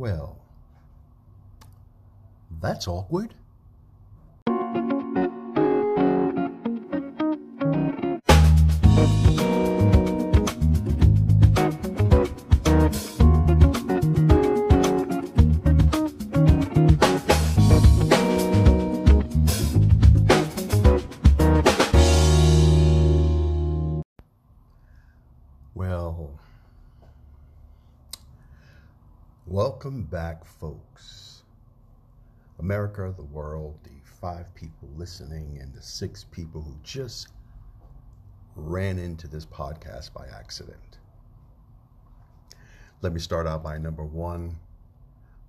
[0.00, 0.38] Well,
[2.58, 3.34] that's awkward.
[29.90, 31.42] Welcome back, folks.
[32.60, 37.30] America, the world, the five people listening, and the six people who just
[38.54, 41.00] ran into this podcast by accident.
[43.02, 44.56] Let me start out by number one.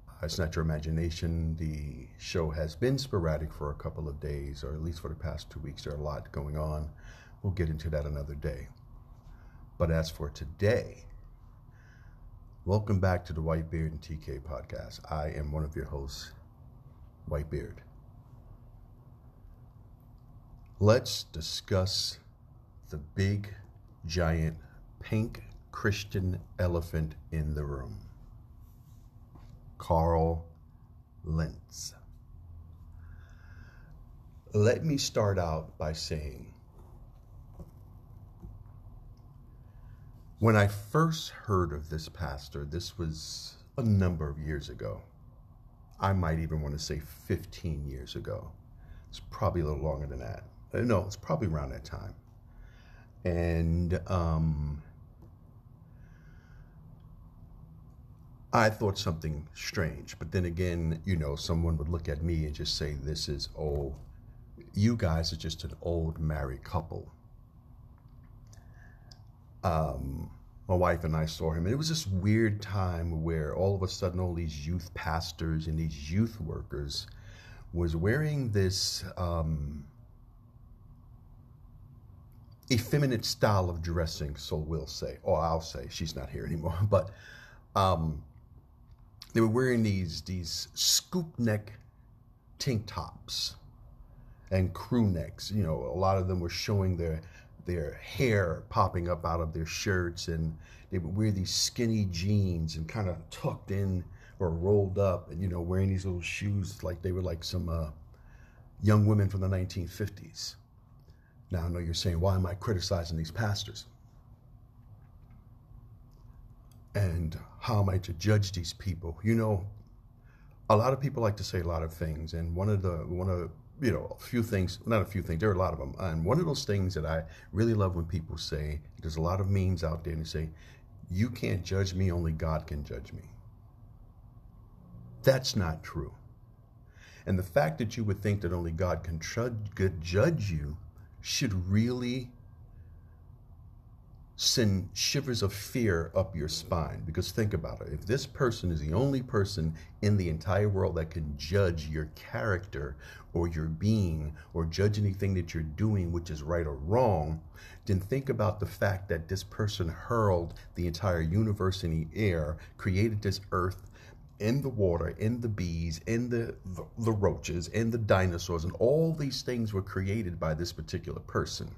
[0.09, 1.55] Uh, It's not your imagination.
[1.57, 5.13] The show has been sporadic for a couple of days, or at least for the
[5.13, 5.83] past two weeks.
[5.83, 6.89] There are a lot going on.
[7.43, 8.69] We'll get into that another day.
[9.77, 11.05] But as for today,
[12.65, 14.99] welcome back to the Whitebeard and TK podcast.
[15.11, 16.31] I am one of your hosts,
[17.29, 17.77] Whitebeard.
[20.79, 22.19] Let's discuss
[22.89, 23.53] the big,
[24.05, 24.57] giant,
[24.99, 27.97] pink Christian elephant in the room
[29.79, 30.45] Carl
[31.23, 31.95] Lentz.
[34.53, 36.53] Let me start out by saying
[40.41, 45.03] When I first heard of this pastor, this was a number of years ago.
[45.99, 48.51] I might even want to say 15 years ago.
[49.07, 50.41] It's probably a little longer than that.
[50.73, 52.15] Uh, No, it's probably around that time.
[53.23, 54.81] And um,
[58.51, 60.17] I thought something strange.
[60.17, 63.49] But then again, you know, someone would look at me and just say, This is,
[63.59, 63.93] oh,
[64.73, 67.13] you guys are just an old married couple
[69.63, 70.29] um,
[70.67, 73.83] my wife and I saw him, and it was this weird time where all of
[73.83, 77.07] a sudden all these youth pastors and these youth workers
[77.73, 79.85] was wearing this um,
[82.71, 84.35] effeminate style of dressing.
[84.35, 87.11] So we'll say, or I'll say, she's not here anymore, but
[87.75, 88.23] um,
[89.33, 91.73] they were wearing these these scoop neck
[92.59, 93.55] tank tops
[94.51, 95.51] and crew necks.
[95.51, 97.21] You know, a lot of them were showing their
[97.65, 100.57] their hair popping up out of their shirts, and
[100.91, 104.03] they would wear these skinny jeans and kind of tucked in
[104.39, 107.69] or rolled up, and you know, wearing these little shoes like they were like some
[107.69, 107.89] uh,
[108.81, 110.55] young women from the 1950s.
[111.51, 113.85] Now I know you're saying, why am I criticizing these pastors?
[116.95, 119.17] And how am I to judge these people?
[119.23, 119.65] You know,
[120.69, 122.97] a lot of people like to say a lot of things, and one of the
[123.07, 123.49] one of
[123.81, 125.95] you know a few things, not a few things, there are a lot of them,
[125.99, 129.41] and one of those things that I really love when people say, there's a lot
[129.41, 130.49] of memes out there, and they say,
[131.09, 133.23] "You can't judge me, only God can judge me."
[135.23, 136.13] That's not true.
[137.25, 140.77] And the fact that you would think that only God can judge you
[141.21, 142.31] should really
[144.41, 147.03] send shivers of fear up your spine.
[147.05, 149.71] Because think about it if this person is the only person
[150.01, 152.95] in the entire world that can judge your character
[153.33, 157.39] or your being or judge anything that you're doing, which is right or wrong,
[157.85, 162.57] then think about the fact that this person hurled the entire universe in the air,
[162.77, 163.91] created this earth
[164.39, 168.73] in the water, in the bees, in the, the, the roaches, in the dinosaurs, and
[168.79, 171.69] all these things were created by this particular person.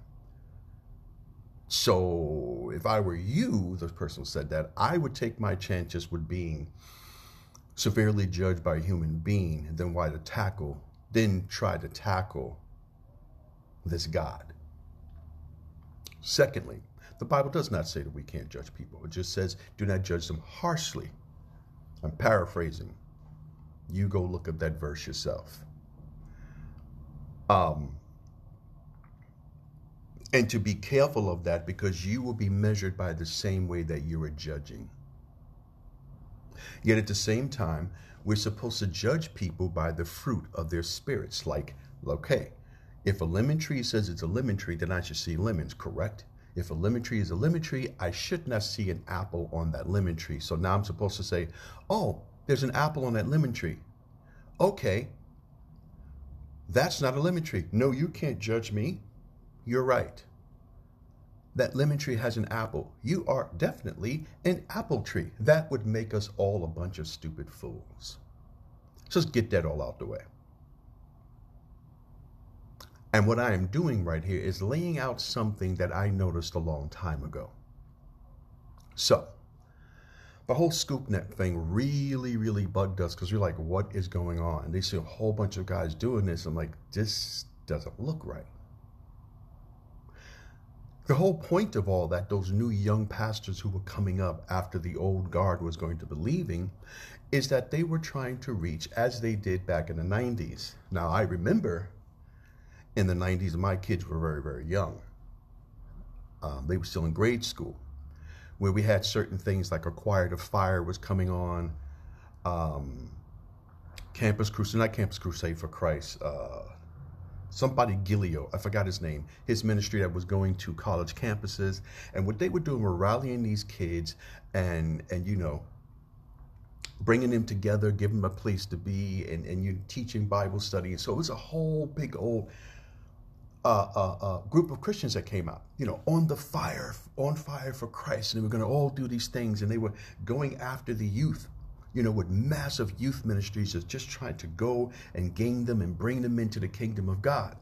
[1.74, 6.28] So if I were you, the person said that, I would take my chances with
[6.28, 6.68] being
[7.74, 10.80] severely judged by a human being than why to tackle,
[11.14, 12.60] then try to tackle
[13.88, 14.54] this God.
[16.22, 16.80] Secondly,
[17.18, 19.04] the Bible does not say that we can't judge people.
[19.04, 21.10] It just says, do not judge them harshly.
[22.04, 22.94] I'm paraphrasing.
[23.92, 25.58] You go look up that verse yourself.
[27.50, 27.96] Um,
[30.34, 33.84] and to be careful of that because you will be measured by the same way
[33.84, 34.90] that you are judging.
[36.82, 37.92] Yet at the same time,
[38.26, 41.46] we're supposed to judge people by the fruit of their spirits.
[41.46, 41.76] Like,
[42.08, 42.52] okay,
[43.06, 46.26] if a lemon tree says it's a lemon tree, then I should see lemons, correct?
[46.56, 49.72] If a lemon tree is a lemon tree, I should not see an apple on
[49.72, 50.40] that lemon tree.
[50.40, 51.48] So now I'm supposed to say,
[51.90, 53.78] oh, there's an apple on that lemon tree.
[54.60, 55.08] Okay,
[56.70, 57.66] that's not a lemon tree.
[57.72, 59.00] No, you can't judge me.
[59.66, 60.24] You're right.
[61.56, 62.92] That lemon tree has an apple.
[63.04, 65.32] You are definitely an apple tree.
[65.40, 68.18] That would make us all a bunch of stupid fools.
[69.14, 70.22] Let's get that all out the way.
[73.14, 76.60] And what I am doing right here is laying out something that I noticed a
[76.60, 77.52] long time ago.
[78.96, 79.28] So,
[80.48, 84.40] the whole scoop neck thing really, really bugged us because we're like, what is going
[84.40, 84.72] on?
[84.72, 86.48] They see a whole bunch of guys doing this.
[86.48, 88.46] I'm like, this doesn't look right.
[91.06, 94.80] The whole point of all that, those new young pastors who were coming up after
[94.80, 96.72] the old guard was going to be leaving,
[97.32, 100.74] is that they were trying to reach as they did back in the 90s.
[100.92, 101.90] Now, I remember
[102.96, 105.02] in the 90s, my kids were very, very young.
[106.42, 107.76] Um, they were still in grade school,
[108.60, 111.74] where we had certain things like Acquire the Fire was coming on,
[112.46, 113.12] um,
[114.14, 116.62] Campus Crusade, not Campus Crusade for Christ, uh,
[117.54, 121.82] somebody Gilio, I forgot his name, his ministry that was going to college campuses.
[122.14, 124.16] And what they were doing were rallying these kids
[124.54, 125.62] and, and you know,
[127.02, 130.90] bringing them together, giving them a place to be, and, and you teaching Bible study.
[130.92, 132.50] And So it was a whole big old
[133.66, 137.36] uh, uh, uh, group of Christians that came out, you know, on the fire, on
[137.36, 138.34] fire for Christ.
[138.34, 139.62] And they were going to all do these things.
[139.62, 139.94] And they were
[140.26, 141.48] going after the youth,
[141.94, 145.98] you know, with massive youth ministries, of just trying to go and gain them and
[145.98, 147.56] bring them into the kingdom of God.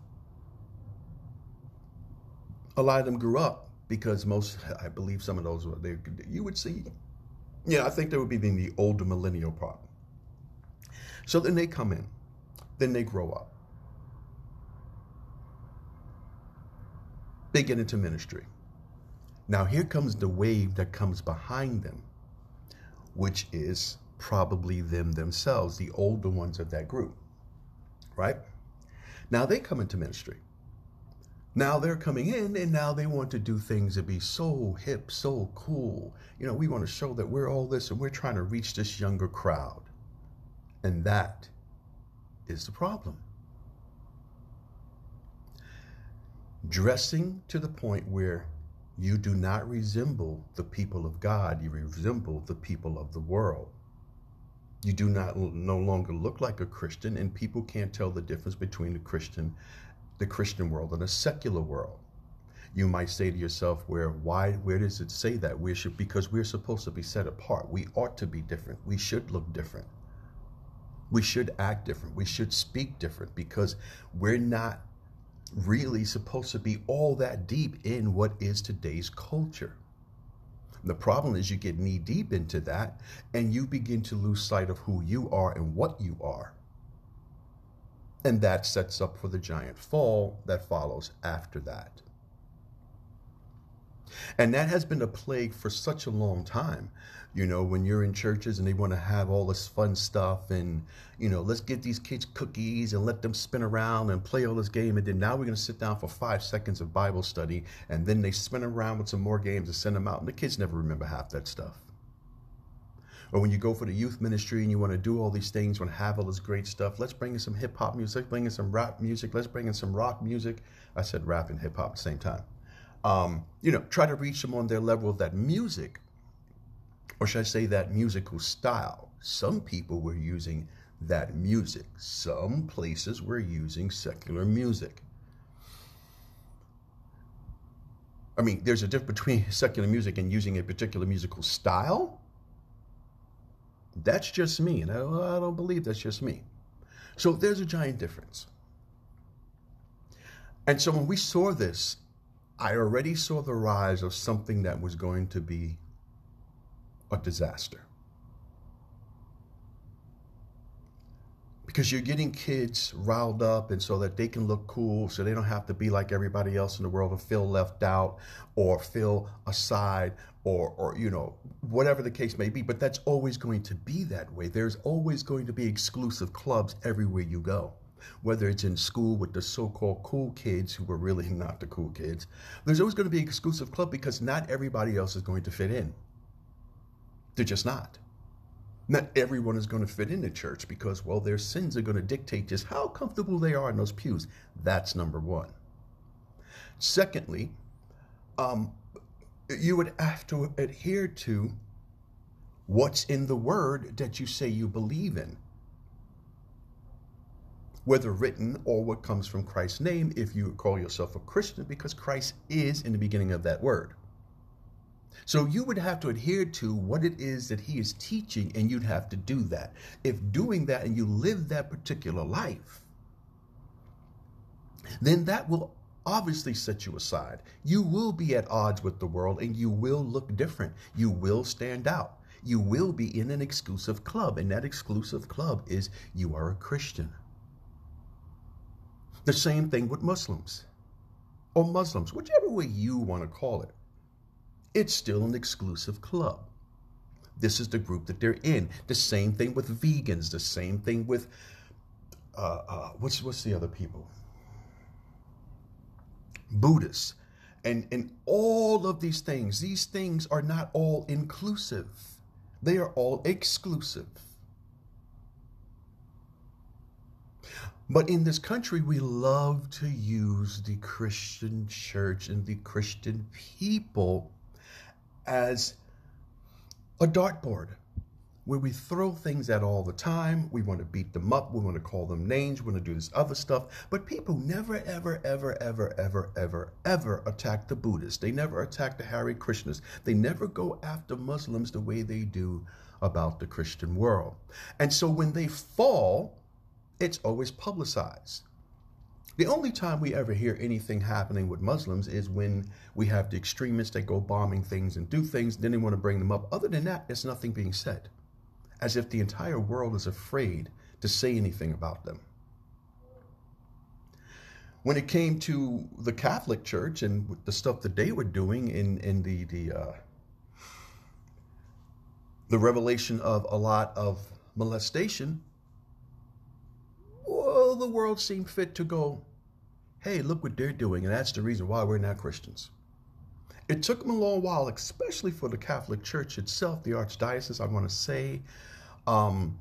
[2.78, 5.98] A lot of them grew up because most, I believe some of those, were they,
[6.30, 6.84] you would see
[7.66, 9.78] yeah, I think that would be the older millennial part.
[11.26, 12.06] So then they come in,
[12.80, 13.54] then they grow up.
[17.52, 18.46] They get into ministry.
[19.48, 22.02] Now, here comes the wave that comes behind them,
[23.14, 27.18] which is probably them themselves, the older ones of that group,
[28.16, 28.38] right?
[29.32, 30.38] Now they come into ministry.
[31.56, 35.12] Now they're coming in and now they want to do things to be so hip,
[35.12, 36.14] so cool.
[36.40, 38.76] You know, we want to show that we're all this and we're trying to reach
[38.76, 39.82] this younger crowd.
[40.84, 41.50] And that
[42.48, 43.18] is the problem.
[46.70, 48.46] Dressing to the point where
[49.00, 53.70] you do not resemble the people of God, you resemble the people of the world.
[54.84, 58.56] You do not no longer look like a Christian, and people can't tell the difference
[58.56, 59.54] between the Christian
[60.18, 61.98] the Christian world and a secular world.
[62.76, 65.60] You might say to yourself, where why where does it say that?
[65.60, 67.70] We should because we're supposed to be set apart.
[67.70, 68.80] We ought to be different.
[68.86, 69.88] We should look different.
[71.12, 72.16] We should act different.
[72.16, 73.76] We should speak different because
[74.14, 74.82] we're not
[75.56, 79.76] really supposed to be all that deep in what is today's culture.
[80.84, 83.00] The problem is you get knee deep into that
[83.34, 86.54] and you begin to lose sight of who you are and what you are.
[88.24, 92.02] And that sets up for the giant fall that follows after that.
[94.38, 96.90] And that has been a plague for such a long time.
[97.34, 100.52] You know, when you're in churches and they want to have all this fun stuff
[100.52, 100.86] and,
[101.18, 104.56] you know, let's get these kids cookies and let them spin around and play all
[104.56, 104.98] this game.
[104.98, 107.64] And then now we're going to sit down for five seconds of Bible study.
[107.88, 110.20] And then they spin around with some more games and send them out.
[110.20, 111.78] And the kids never remember half that stuff
[113.32, 115.52] or when you go for the youth ministry and you want to do all these
[115.52, 118.30] things, want to have all this great stuff, let's bring in some hip hop music,
[118.30, 120.58] bring in some rap music, let's bring in some rock music.
[120.96, 122.44] I said rap and hip hop at the same time.
[123.04, 126.00] Um, you know, try to reach them on their level of that music,
[127.20, 129.10] or should I say that musical style.
[129.22, 130.68] Some people were using
[131.02, 131.86] that music.
[131.98, 135.02] Some places were using secular music.
[138.38, 142.20] I mean, there's a difference between secular music and using a particular musical style.
[144.04, 144.82] That's just me.
[144.82, 146.44] And I, I don't believe that's just me.
[147.18, 148.48] So there's a giant difference.
[150.66, 151.98] And so when we saw this,
[152.62, 155.78] I already saw the rise of something that was going to be
[157.12, 157.82] a disaster.
[161.72, 165.34] because you're getting kids riled up and so that they can look cool so they
[165.34, 168.18] don't have to be like everybody else in the world and feel left out
[168.58, 170.12] or feel aside
[170.44, 171.34] or or you know
[171.70, 172.62] whatever the case may be.
[172.62, 174.50] But that's always going to be that way.
[174.50, 177.72] There's always going to be exclusive clubs everywhere you go
[178.22, 181.90] whether it's in school with the so-called cool kids who were really not the cool
[181.92, 182.28] kids
[182.66, 185.52] there's always going to be an exclusive club because not everybody else is going to
[185.52, 185.94] fit in
[187.36, 187.98] they're just not
[188.92, 192.02] not everyone is going to fit into church because, well, their sins are going to
[192.02, 194.28] dictate just how comfortable they are in those pews.
[194.66, 195.48] That's number one.
[196.78, 197.52] Secondly,
[198.38, 198.70] um,
[199.50, 201.52] you would have to adhere to
[202.68, 205.38] what's in the word that you say you believe in.
[207.86, 211.94] Whether written or what comes from Christ's name, if you call yourself a Christian, because
[211.94, 213.94] Christ is in the beginning of that word.
[215.26, 218.72] So you would have to adhere to what it is that he is teaching, and
[218.72, 219.74] you'd have to do that.
[220.04, 222.82] If doing that and you live that particular life,
[225.02, 225.74] then that will
[226.06, 227.42] obviously set you aside.
[227.64, 230.74] You will be at odds with the world and you will look different.
[230.96, 232.20] You will stand out.
[232.44, 236.56] you will be in an exclusive club, and that exclusive club is you are a
[236.56, 237.10] Christian.
[239.26, 240.66] The same thing with Muslims
[241.54, 243.72] or Muslims, whichever way you want to call it.
[244.74, 246.40] It's still an exclusive club.
[247.40, 248.70] This is the group that they're in.
[248.88, 250.32] The same thing with vegans.
[250.32, 251.28] The same thing with
[252.38, 254.08] uh, uh, what's what's the other people?
[256.52, 257.16] Buddhists,
[257.66, 259.60] and and all of these things.
[259.60, 261.88] These things are not all inclusive.
[262.62, 264.08] They are all exclusive.
[267.92, 274.32] But in this country, we love to use the Christian church and the Christian people
[275.28, 275.74] as
[277.02, 277.68] a dartboard
[278.46, 280.48] where we throw things at all the time.
[280.54, 281.54] We want to beat them up.
[281.54, 282.62] We want to call them names.
[282.62, 283.86] We want to do this other stuff.
[283.90, 288.20] But people never, ever, ever, ever, ever, ever, ever attack the Buddhists.
[288.20, 289.82] They never attack the Hare Krishnas.
[290.06, 292.66] They never go after Muslims the way they do
[293.02, 294.36] about the Christian world.
[294.80, 296.38] And so when they fall,
[297.02, 298.44] it's always publicized.
[299.38, 303.38] The only time we ever hear anything happening with Muslims is when we have the
[303.38, 306.48] extremists that go bombing things and do things, then they want to bring them up.
[306.54, 308.10] Other than that, there's nothing being said,
[308.82, 312.20] as if the entire world is afraid to say anything about them.
[314.84, 318.98] When it came to the Catholic Church and the stuff that they were doing in,
[319.00, 319.94] in the, the, uh,
[322.50, 324.20] the revelation of a lot of
[324.56, 325.42] molestation,
[327.76, 329.22] the world seemed fit to go,
[330.00, 332.70] hey, look what they're doing, and that's the reason why we're not Christians.
[333.70, 337.66] It took them a long while, especially for the Catholic Church itself, the Archdiocese, I
[337.66, 338.42] want to say,
[339.08, 339.58] um,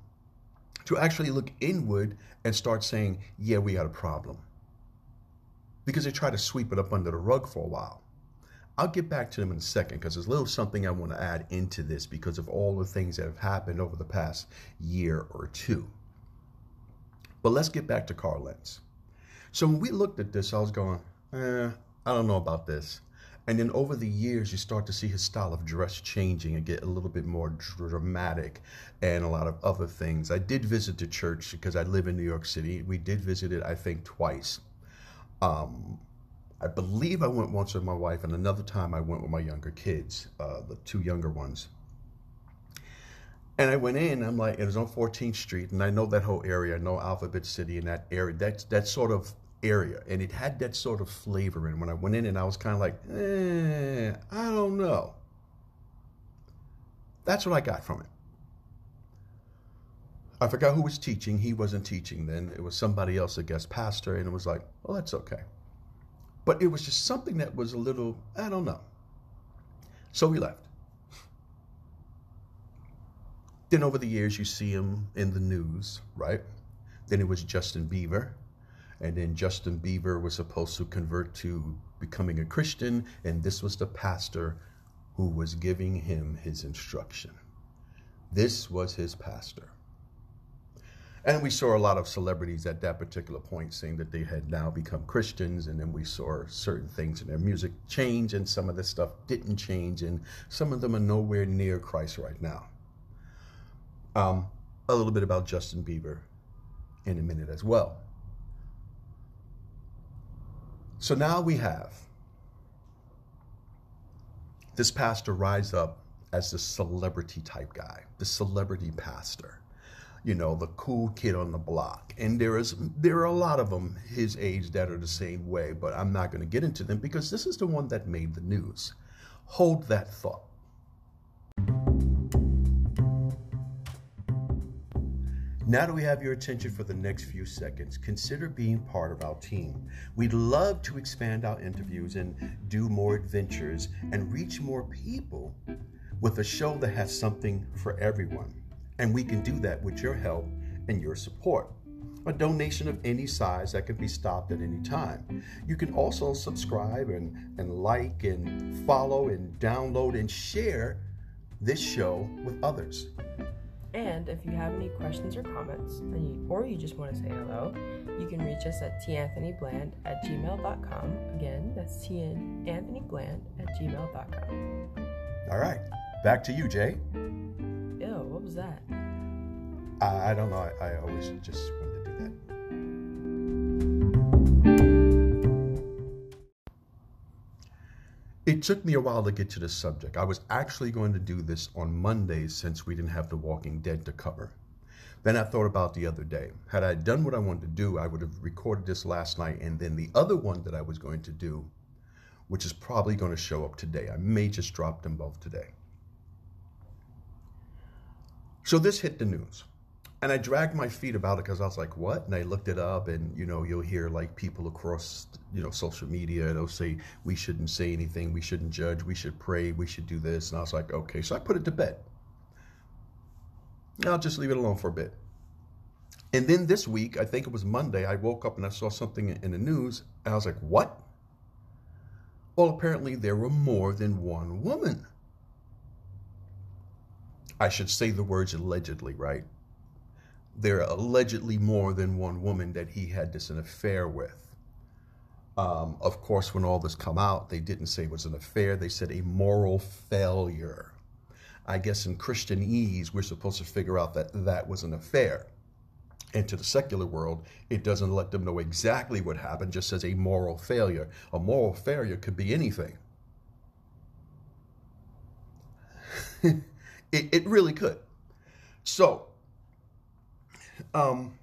[0.86, 4.38] to actually look inward and start saying, yeah, we got a problem.
[5.84, 8.02] Because they tried to sweep it up under the rug for a while.
[8.78, 11.12] I'll get back to them in a second because there's a little something I want
[11.12, 14.48] to add into this because of all the things that have happened over the past
[14.80, 15.86] year or two.
[17.42, 18.80] But let's get back to Carl Lentz.
[19.52, 21.00] So when we looked at this, I was going,
[21.32, 21.70] eh,
[22.06, 23.00] I don't know about this.
[23.46, 26.64] And then over the years, you start to see his style of dress changing and
[26.64, 28.62] get a little bit more dramatic
[29.02, 30.30] and a lot of other things.
[30.30, 32.82] I did visit the church because I live in New York City.
[32.82, 34.60] We did visit it, I think, twice.
[35.42, 35.98] Um,
[36.60, 39.40] I believe I went once with my wife, and another time I went with my
[39.40, 41.68] younger kids, uh, the two younger ones.
[43.60, 46.22] And I went in, I'm like, it was on 14th Street, and I know that
[46.22, 46.76] whole area.
[46.76, 48.34] I know Alphabet City and that area.
[48.34, 49.30] That's that sort of
[49.62, 50.02] area.
[50.08, 51.68] And it had that sort of flavor.
[51.68, 55.12] And when I went in and I was kind of like, eh, I don't know.
[57.26, 58.06] That's what I got from it.
[60.40, 61.38] I forgot who was teaching.
[61.38, 62.50] He wasn't teaching then.
[62.56, 64.16] It was somebody else, a guest pastor.
[64.16, 65.42] And it was like, well, that's okay.
[66.46, 68.80] But it was just something that was a little, I don't know.
[70.12, 70.69] So we left.
[73.70, 76.40] Then over the years, you see him in the news, right?
[77.06, 78.30] Then it was Justin Bieber.
[79.00, 83.06] And then Justin Bieber was supposed to convert to becoming a Christian.
[83.24, 84.56] And this was the pastor
[85.16, 87.30] who was giving him his instruction.
[88.32, 89.70] This was his pastor.
[91.24, 94.50] And we saw a lot of celebrities at that particular point saying that they had
[94.50, 95.68] now become Christians.
[95.68, 99.10] And then we saw certain things in their music change, and some of the stuff
[99.28, 100.02] didn't change.
[100.02, 102.69] And some of them are nowhere near Christ right now.
[104.14, 104.46] Um,
[104.88, 106.18] a little bit about Justin Bieber
[107.06, 107.96] in a minute as well.
[110.98, 111.94] So now we have
[114.76, 115.98] this pastor rise up
[116.32, 119.60] as the celebrity type guy, the celebrity pastor,
[120.24, 122.14] you know, the cool kid on the block.
[122.18, 125.48] And there is there are a lot of them his age that are the same
[125.48, 128.06] way, but I'm not going to get into them because this is the one that
[128.06, 128.94] made the news.
[129.46, 130.42] Hold that thought.
[135.70, 139.22] Now that we have your attention for the next few seconds, consider being part of
[139.22, 139.86] our team.
[140.16, 142.34] We'd love to expand our interviews and
[142.66, 145.54] do more adventures and reach more people
[146.20, 148.52] with a show that has something for everyone.
[148.98, 150.44] And we can do that with your help
[150.88, 151.70] and your support.
[152.26, 155.44] A donation of any size that can be stopped at any time.
[155.68, 160.98] You can also subscribe and, and like and follow and download and share
[161.60, 163.06] this show with others.
[163.92, 167.20] And if you have any questions or comments, and you, or you just want to
[167.20, 167.74] say hello,
[168.20, 171.16] you can reach us at tanthonybland at gmail.com.
[171.34, 174.88] Again, that's tanthonybland at gmail.com.
[175.50, 175.80] All right,
[176.22, 176.96] back to you, Jay.
[177.14, 178.80] Ew, what was that?
[180.00, 180.70] I, I don't know.
[180.80, 181.72] I, I always just
[188.46, 190.16] It took me a while to get to this subject.
[190.16, 193.80] I was actually going to do this on Mondays since we didn't have The Walking
[193.80, 194.50] Dead to cover.
[195.22, 196.50] Then I thought about the other day.
[196.66, 199.60] Had I done what I wanted to do, I would have recorded this last night,
[199.60, 201.68] and then the other one that I was going to do,
[202.48, 204.08] which is probably going to show up today.
[204.10, 205.68] I may just drop them both today.
[208.64, 209.64] So this hit the news.
[210.22, 212.26] And I dragged my feet about it because I was like, what?
[212.26, 215.70] And I looked it up, and you know, you'll hear like people across, you know,
[215.70, 219.86] social media, they'll say, we shouldn't say anything, we shouldn't judge, we should pray, we
[219.86, 220.50] should do this.
[220.50, 221.22] And I was like, okay.
[221.22, 221.96] So I put it to bed.
[224.06, 225.14] I'll just leave it alone for a bit.
[226.32, 228.90] And then this week, I think it was Monday, I woke up and I saw
[228.90, 231.00] something in the news, and I was like, what?
[232.56, 235.06] Well, apparently there were more than one woman.
[237.58, 239.44] I should say the words allegedly, right?
[240.56, 244.50] There are allegedly more than one woman that he had this an affair with.
[245.56, 248.76] Um, of course, when all this come out, they didn't say it was an affair.
[248.76, 250.92] They said a moral failure.
[251.66, 255.46] I guess in Christianese, we're supposed to figure out that that was an affair.
[256.32, 260.04] And to the secular world, it doesn't let them know exactly what happened, just says
[260.04, 261.08] a moral failure.
[261.32, 262.96] A moral failure could be anything.
[266.42, 266.62] it,
[267.12, 267.98] it really could.
[268.84, 269.26] So,
[270.94, 271.34] um,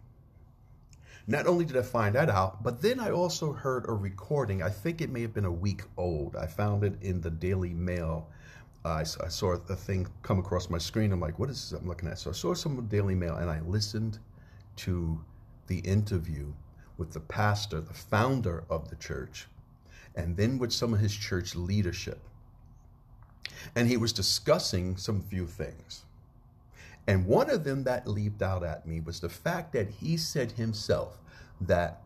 [1.27, 4.63] not only did I find that out, but then I also heard a recording.
[4.63, 6.35] I think it may have been a week old.
[6.35, 8.29] I found it in the Daily Mail.
[8.85, 11.11] Uh, I, I, saw a thing come across my screen.
[11.11, 12.19] I'm like, what is this I'm looking at?
[12.19, 14.19] So I saw some Daily Mail and I listened
[14.77, 15.19] to
[15.67, 16.53] the interview
[16.97, 19.47] with the pastor, the founder of the church,
[20.15, 22.19] and then with some of his church leadership.
[23.75, 26.05] And he was discussing some few things.
[27.07, 30.51] And one of them that leaped out at me was the fact that he said
[30.51, 31.21] himself
[31.61, 32.03] that,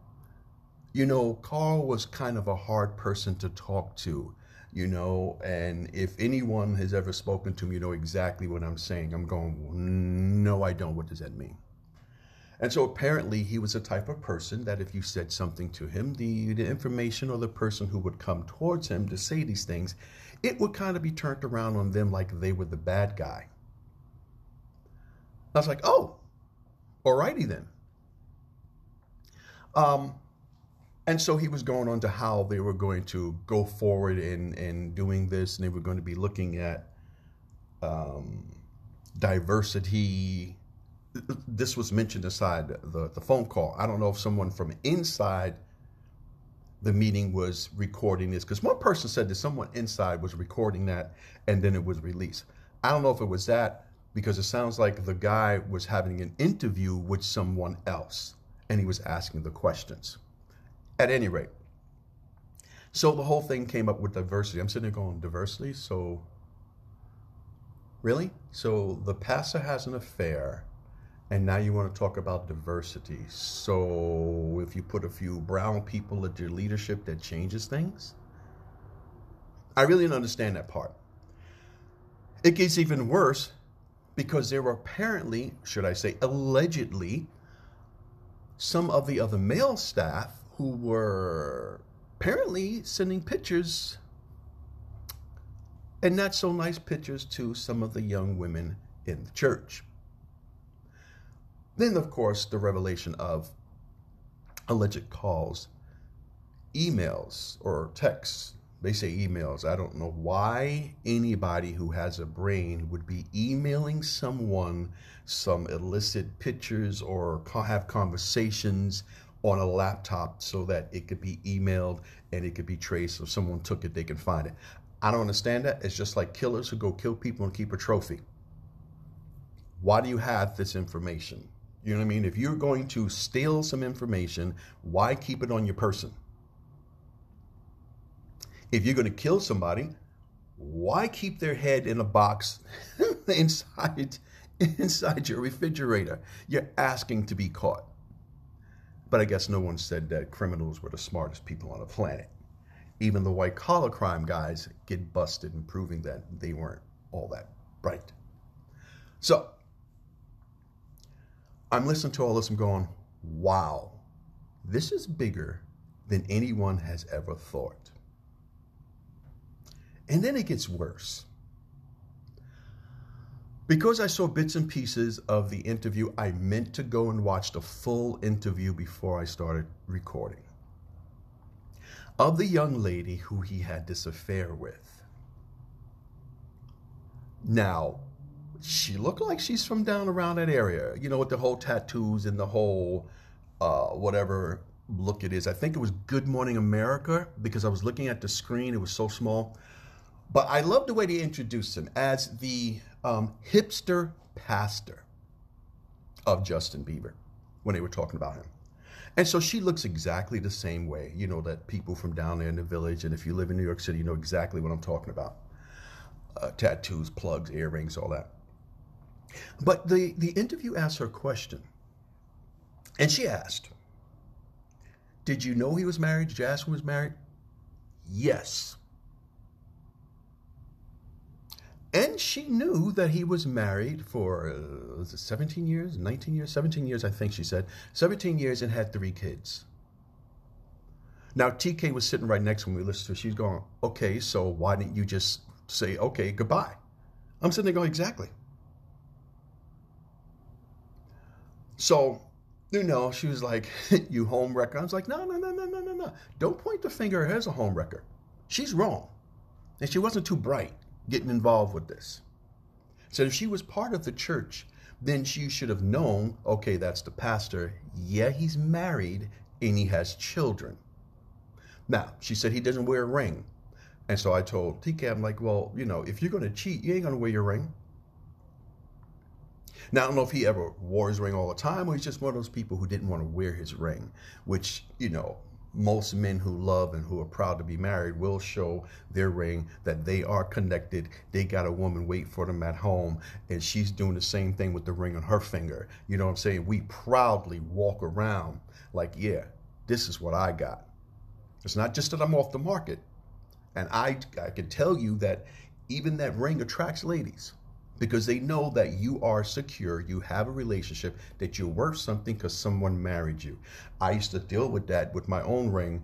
[0.93, 4.35] you know, Carl was kind of a hard person to talk to,
[4.71, 8.77] you know, and if anyone has ever spoken to me, you know exactly what I'm
[8.77, 9.13] saying.
[9.13, 10.95] I'm going, no, I don't.
[10.95, 11.57] What does that mean?
[12.59, 15.87] And so apparently he was a type of person that if you said something to
[15.87, 19.65] him, the, the information or the person who would come towards him to say these
[19.65, 19.95] things,
[20.43, 23.47] it would kind of be turned around on them like they were the bad guy.
[25.53, 26.15] I was like, oh,
[27.05, 27.67] alrighty then.
[29.75, 30.15] Um,
[31.07, 34.53] and so he was going on to how they were going to go forward in,
[34.53, 36.89] in doing this, and they were going to be looking at
[37.81, 38.45] um,
[39.19, 40.55] diversity.
[41.47, 43.75] This was mentioned inside the, the phone call.
[43.77, 45.55] I don't know if someone from inside
[46.83, 51.13] the meeting was recording this, because one person said that someone inside was recording that
[51.47, 52.45] and then it was released.
[52.83, 56.21] I don't know if it was that because it sounds like the guy was having
[56.21, 58.35] an interview with someone else
[58.69, 60.17] and he was asking the questions.
[60.99, 61.49] At any rate,
[62.91, 64.59] so the whole thing came up with diversity.
[64.59, 65.73] I'm sitting there going, diversity?
[65.73, 66.21] So,
[68.01, 68.31] really?
[68.51, 70.65] So the pastor has an affair
[71.31, 73.19] and now you want to talk about diversity.
[73.29, 78.15] So if you put a few brown people at your leadership, that changes things?
[79.77, 80.93] I really don't understand that part.
[82.43, 83.53] It gets even worse
[84.15, 87.27] because there were apparently, should I say, allegedly,
[88.57, 91.81] some of the other male staff who were
[92.19, 93.97] apparently sending pictures
[96.03, 99.83] and not so nice pictures to some of the young women in the church.
[101.77, 103.49] Then, of course, the revelation of
[104.67, 105.67] alleged calls,
[106.73, 109.63] emails, or texts they say emails.
[109.63, 114.91] I don't know why anybody who has a brain would be emailing someone
[115.25, 119.03] some illicit pictures or have conversations
[119.43, 123.17] on a laptop so that it could be emailed and it could be traced.
[123.17, 124.53] So If someone took it, they can find it.
[125.01, 125.83] I don't understand that.
[125.83, 128.19] It's just like killers who go kill people and keep a trophy.
[129.81, 131.47] Why do you have this information?
[131.83, 132.25] You know what I mean?
[132.25, 136.13] If you're going to steal some information, why keep it on your person?
[138.71, 139.89] If you're going to kill somebody,
[140.57, 142.59] why keep their head in a box
[143.27, 144.17] inside
[144.59, 146.19] inside your refrigerator?
[146.47, 147.85] You're asking to be caught.
[149.09, 152.29] But I guess no one said that criminals were the smartest people on the planet.
[152.99, 156.81] Even the white collar crime guys get busted in proving that they weren't
[157.11, 157.49] all that
[157.81, 158.13] bright.
[159.19, 159.49] So
[161.71, 162.87] I'm listening to all this and going,
[163.23, 163.91] wow,
[164.63, 165.61] this is bigger
[166.07, 167.91] than anyone has ever thought.
[170.11, 171.25] And then it gets worse.
[173.67, 177.53] Because I saw bits and pieces of the interview, I meant to go and watch
[177.53, 180.43] the full interview before I started recording.
[182.19, 185.01] Of the young lady who he had this affair with.
[187.45, 188.01] Now,
[188.59, 192.25] she looked like she's from down around that area, you know, with the whole tattoos
[192.25, 193.07] and the whole
[193.61, 195.47] uh, whatever look it is.
[195.47, 198.81] I think it was Good Morning America because I was looking at the screen, it
[198.81, 199.57] was so small.
[200.31, 205.03] But I love the way they introduced him as the um, hipster pastor
[206.25, 207.13] of Justin Bieber
[207.63, 208.45] when they were talking about him.
[209.17, 212.47] And so she looks exactly the same way, you know, that people from down there
[212.47, 214.71] in the village, and if you live in New York City, you know exactly what
[214.71, 215.35] I'm talking about.
[216.41, 218.29] Uh, tattoos, plugs, earrings, all that.
[219.61, 221.61] But the, the interview asked her a question.
[222.99, 223.69] And she asked,
[225.25, 226.37] Did you know he was married?
[226.37, 227.13] Him was married?
[228.09, 228.77] Yes.
[231.93, 236.51] And she knew that he was married for uh, was it 17 years, 19 years,
[236.51, 237.65] 17 years, I think she said.
[237.93, 239.65] 17 years and had three kids.
[241.35, 242.77] Now, TK was sitting right next to me.
[242.77, 243.15] We listened to her.
[243.15, 246.73] She's going, okay, so why didn't you just say, okay, goodbye?
[247.41, 248.27] I'm sitting there going, exactly.
[251.77, 252.21] So,
[252.71, 253.67] you know, she was like,
[254.09, 254.77] you home wrecker.
[254.77, 256.13] I was like, no, no, no, no, no, no, no.
[256.39, 258.03] Don't point the finger at her as a home wrecker.
[258.47, 259.07] She's wrong.
[259.79, 260.73] And she wasn't too bright
[261.09, 262.21] getting involved with this.
[263.09, 264.65] So if she was part of the church,
[265.01, 267.73] then she should have known, okay, that's the pastor.
[267.95, 269.29] Yeah, he's married
[269.61, 270.77] and he has children.
[271.87, 273.43] Now, she said he doesn't wear a ring.
[274.07, 276.83] And so I told TK, I'm like, well, you know, if you're going to cheat,
[276.83, 277.71] you ain't going to wear your ring.
[279.91, 282.03] Now, I don't know if he ever wore his ring all the time or he's
[282.03, 284.11] just one of those people who didn't want to wear his ring,
[284.45, 285.37] which, you know,
[285.73, 289.67] most men who love and who are proud to be married will show their ring
[289.83, 291.07] that they are connected.
[291.31, 294.73] They got a woman wait for them at home, and she's doing the same thing
[294.73, 295.87] with the ring on her finger.
[296.07, 296.65] You know what I'm saying?
[296.65, 298.59] We proudly walk around
[298.93, 299.45] like, yeah,
[299.87, 300.85] this is what I got.
[301.63, 302.99] It's not just that I'm off the market.
[303.75, 305.45] And I, I can tell you that
[305.87, 307.53] even that ring attracts ladies
[308.01, 312.33] because they know that you are secure, you have a relationship, that you're worth something
[312.33, 313.59] because someone married you.
[314.01, 316.01] I used to deal with that with my own ring.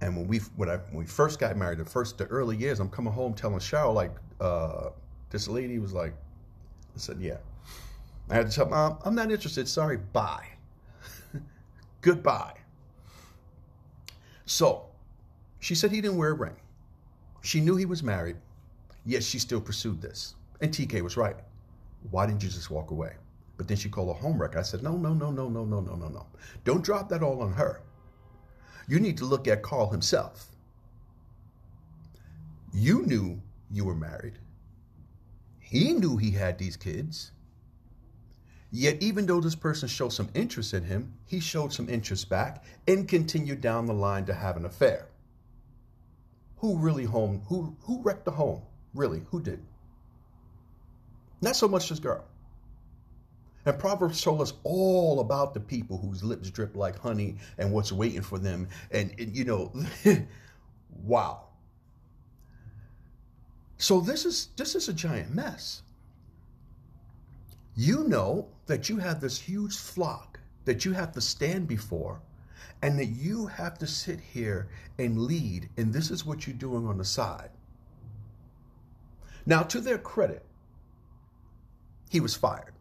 [0.00, 2.80] And when we when, I, when we first got married, the first the early years,
[2.80, 4.88] I'm coming home telling Cheryl like uh,
[5.28, 6.14] this lady was like,
[6.94, 7.36] I said, yeah.
[8.30, 9.68] I had to tell mom, I'm not interested.
[9.68, 10.46] Sorry, bye.
[12.00, 12.54] Goodbye.
[14.46, 14.86] So
[15.60, 16.56] she said he didn't wear a ring.
[17.42, 18.36] She knew he was married,
[19.04, 20.36] yet she still pursued this.
[20.64, 21.36] And TK was right.
[22.10, 23.12] Why didn't you just walk away?
[23.58, 24.56] But then she called a home wreck.
[24.56, 26.26] I said, no, no, no, no, no, no, no, no, no.
[26.64, 27.82] Don't drop that all on her.
[28.88, 30.46] You need to look at Carl himself.
[32.72, 34.38] You knew you were married.
[35.60, 37.32] He knew he had these kids.
[38.70, 42.64] Yet, even though this person showed some interest in him, he showed some interest back
[42.88, 45.08] and continued down the line to have an affair.
[46.56, 47.42] Who really home?
[47.48, 48.62] Who who wrecked the home?
[48.94, 49.62] Really, who did?
[51.40, 52.24] Not so much this girl.
[53.66, 57.92] And Proverbs told us all about the people whose lips drip like honey and what's
[57.92, 58.68] waiting for them.
[58.90, 59.72] And, and you know,
[61.04, 61.44] wow.
[63.78, 65.82] So this is this is a giant mess.
[67.76, 72.20] You know that you have this huge flock that you have to stand before
[72.82, 74.68] and that you have to sit here
[74.98, 77.50] and lead and this is what you're doing on the side.
[79.44, 80.44] Now to their credit,
[82.14, 82.72] he was fired.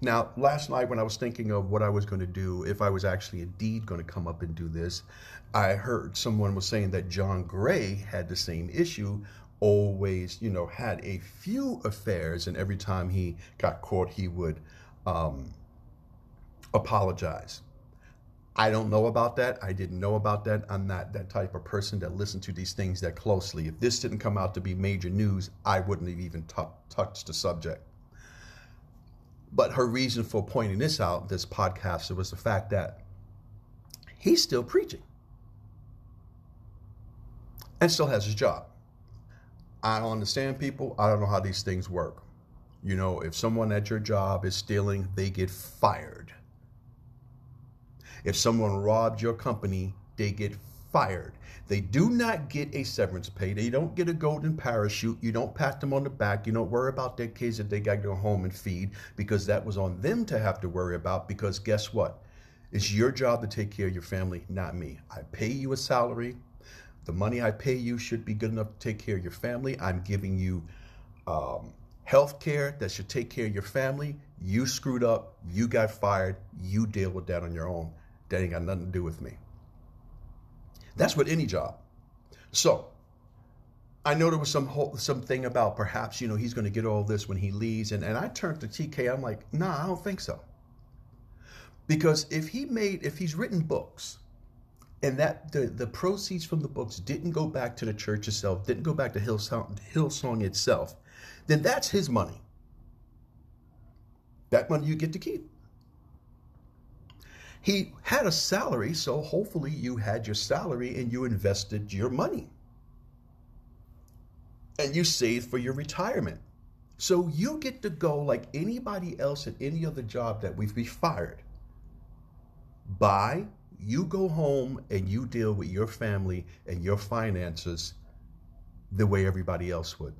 [0.00, 2.82] Now, last night when I was thinking of what I was going to do, if
[2.82, 5.04] I was actually indeed going to come up and do this,
[5.54, 9.20] I heard someone was saying that John Gray had the same issue,
[9.60, 14.58] always, you know, had a few affairs, and every time he got caught, he would
[15.06, 15.54] um,
[16.74, 17.62] apologize.
[18.56, 19.60] I don't know about that.
[19.62, 20.64] I didn't know about that.
[20.68, 23.68] I'm not that type of person that listens to these things that closely.
[23.68, 27.28] If this didn't come out to be major news, I wouldn't have even t- touched
[27.28, 27.82] the subject.
[29.56, 33.00] But her reason for pointing this out, this podcaster, was the fact that
[34.18, 35.02] he's still preaching
[37.80, 38.66] and still has his job.
[39.82, 40.94] I don't understand people.
[40.98, 42.22] I don't know how these things work.
[42.84, 46.34] You know, if someone at your job is stealing, they get fired.
[48.24, 50.52] If someone robbed your company, they get
[50.96, 51.34] fired.
[51.68, 53.52] They do not get a severance pay.
[53.52, 55.18] They don't get a golden parachute.
[55.20, 56.46] You don't pat them on the back.
[56.46, 59.44] You don't worry about their kids that they got to go home and feed because
[59.44, 61.28] that was on them to have to worry about.
[61.28, 62.22] Because guess what?
[62.72, 64.98] It's your job to take care of your family, not me.
[65.10, 66.34] I pay you a salary.
[67.04, 69.78] The money I pay you should be good enough to take care of your family.
[69.78, 70.64] I'm giving you
[71.26, 74.16] um, health care that should take care of your family.
[74.40, 75.36] You screwed up.
[75.46, 76.36] You got fired.
[76.58, 77.92] You deal with that on your own.
[78.30, 79.36] That ain't got nothing to do with me.
[80.96, 81.76] That's with any job.
[82.52, 82.86] So
[84.04, 86.86] I know there was some whole, something about perhaps you know he's going to get
[86.86, 89.12] all this when he leaves, and and I turned to TK.
[89.12, 90.40] I'm like, nah, I don't think so.
[91.88, 94.18] Because if he made, if he's written books,
[95.02, 98.64] and that the the proceeds from the books didn't go back to the church itself,
[98.64, 100.94] didn't go back to Hillsong, Hillsong itself,
[101.46, 102.40] then that's his money.
[104.50, 105.50] That money you get to keep.
[107.66, 112.48] He had a salary, so hopefully you had your salary and you invested your money.
[114.78, 116.40] And you saved for your retirement.
[116.98, 120.84] So you get to go like anybody else at any other job that we've been
[120.84, 121.42] fired.
[123.00, 123.46] Buy,
[123.80, 127.94] you go home and you deal with your family and your finances
[128.92, 130.14] the way everybody else would.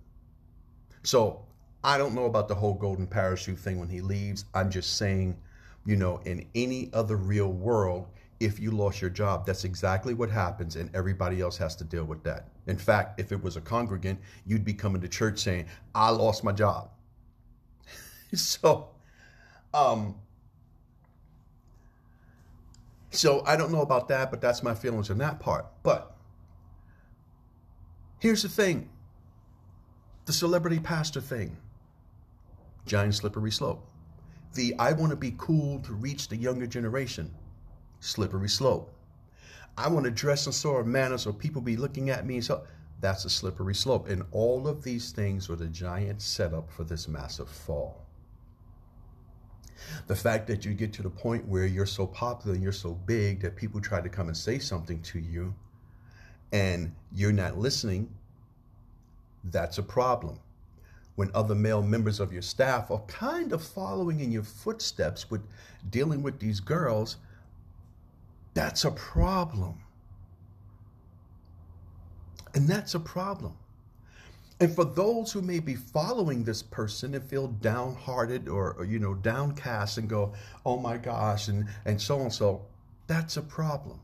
[1.05, 1.45] So
[1.85, 4.47] I don't know about the whole golden parachute thing when he leaves.
[4.53, 5.37] I'm just saying
[5.87, 8.09] you know, in any other real world,
[8.41, 12.05] if you lost your job, that's exactly what happens, and everybody else has to deal
[12.05, 12.49] with that.
[12.67, 16.45] In fact, if it was a congregant, you'd be coming to church saying, I lost
[16.45, 16.91] my job.
[18.35, 18.89] so,
[19.73, 20.17] um,
[23.11, 25.67] so I don't know about that, but that's my feelings on that part.
[25.83, 26.15] But
[28.19, 28.91] here's the thing
[30.27, 31.57] the celebrity pastor thing
[32.85, 33.89] giant slippery slope
[34.57, 37.33] the I want to be cool to reach the younger generation.
[38.01, 38.93] Slippery slope.
[39.79, 42.41] I want to dress in sort of manner so people be looking at me.
[42.41, 42.65] So
[43.01, 44.09] that's a slippery slope.
[44.09, 48.05] And all of these things are the giant setup for this massive fall.
[50.07, 52.95] The fact that you get to the point where you're so popular and you're so
[52.95, 55.55] big that people try to come and say something to you
[56.53, 58.09] and you're not listening,
[59.45, 60.41] that's a problem
[61.17, 65.43] when other male members of your staff are kind of following in your footsteps with
[65.91, 67.17] dealing with these girls,
[68.55, 69.79] that's a problem.
[72.55, 73.55] And that's a problem.
[74.61, 78.99] And for those who may be following this person and feel downhearted or, or, you
[78.99, 80.33] know downcast and go,
[80.65, 82.63] "Oh my gosh," and and so and so,
[83.07, 84.01] that's a problem.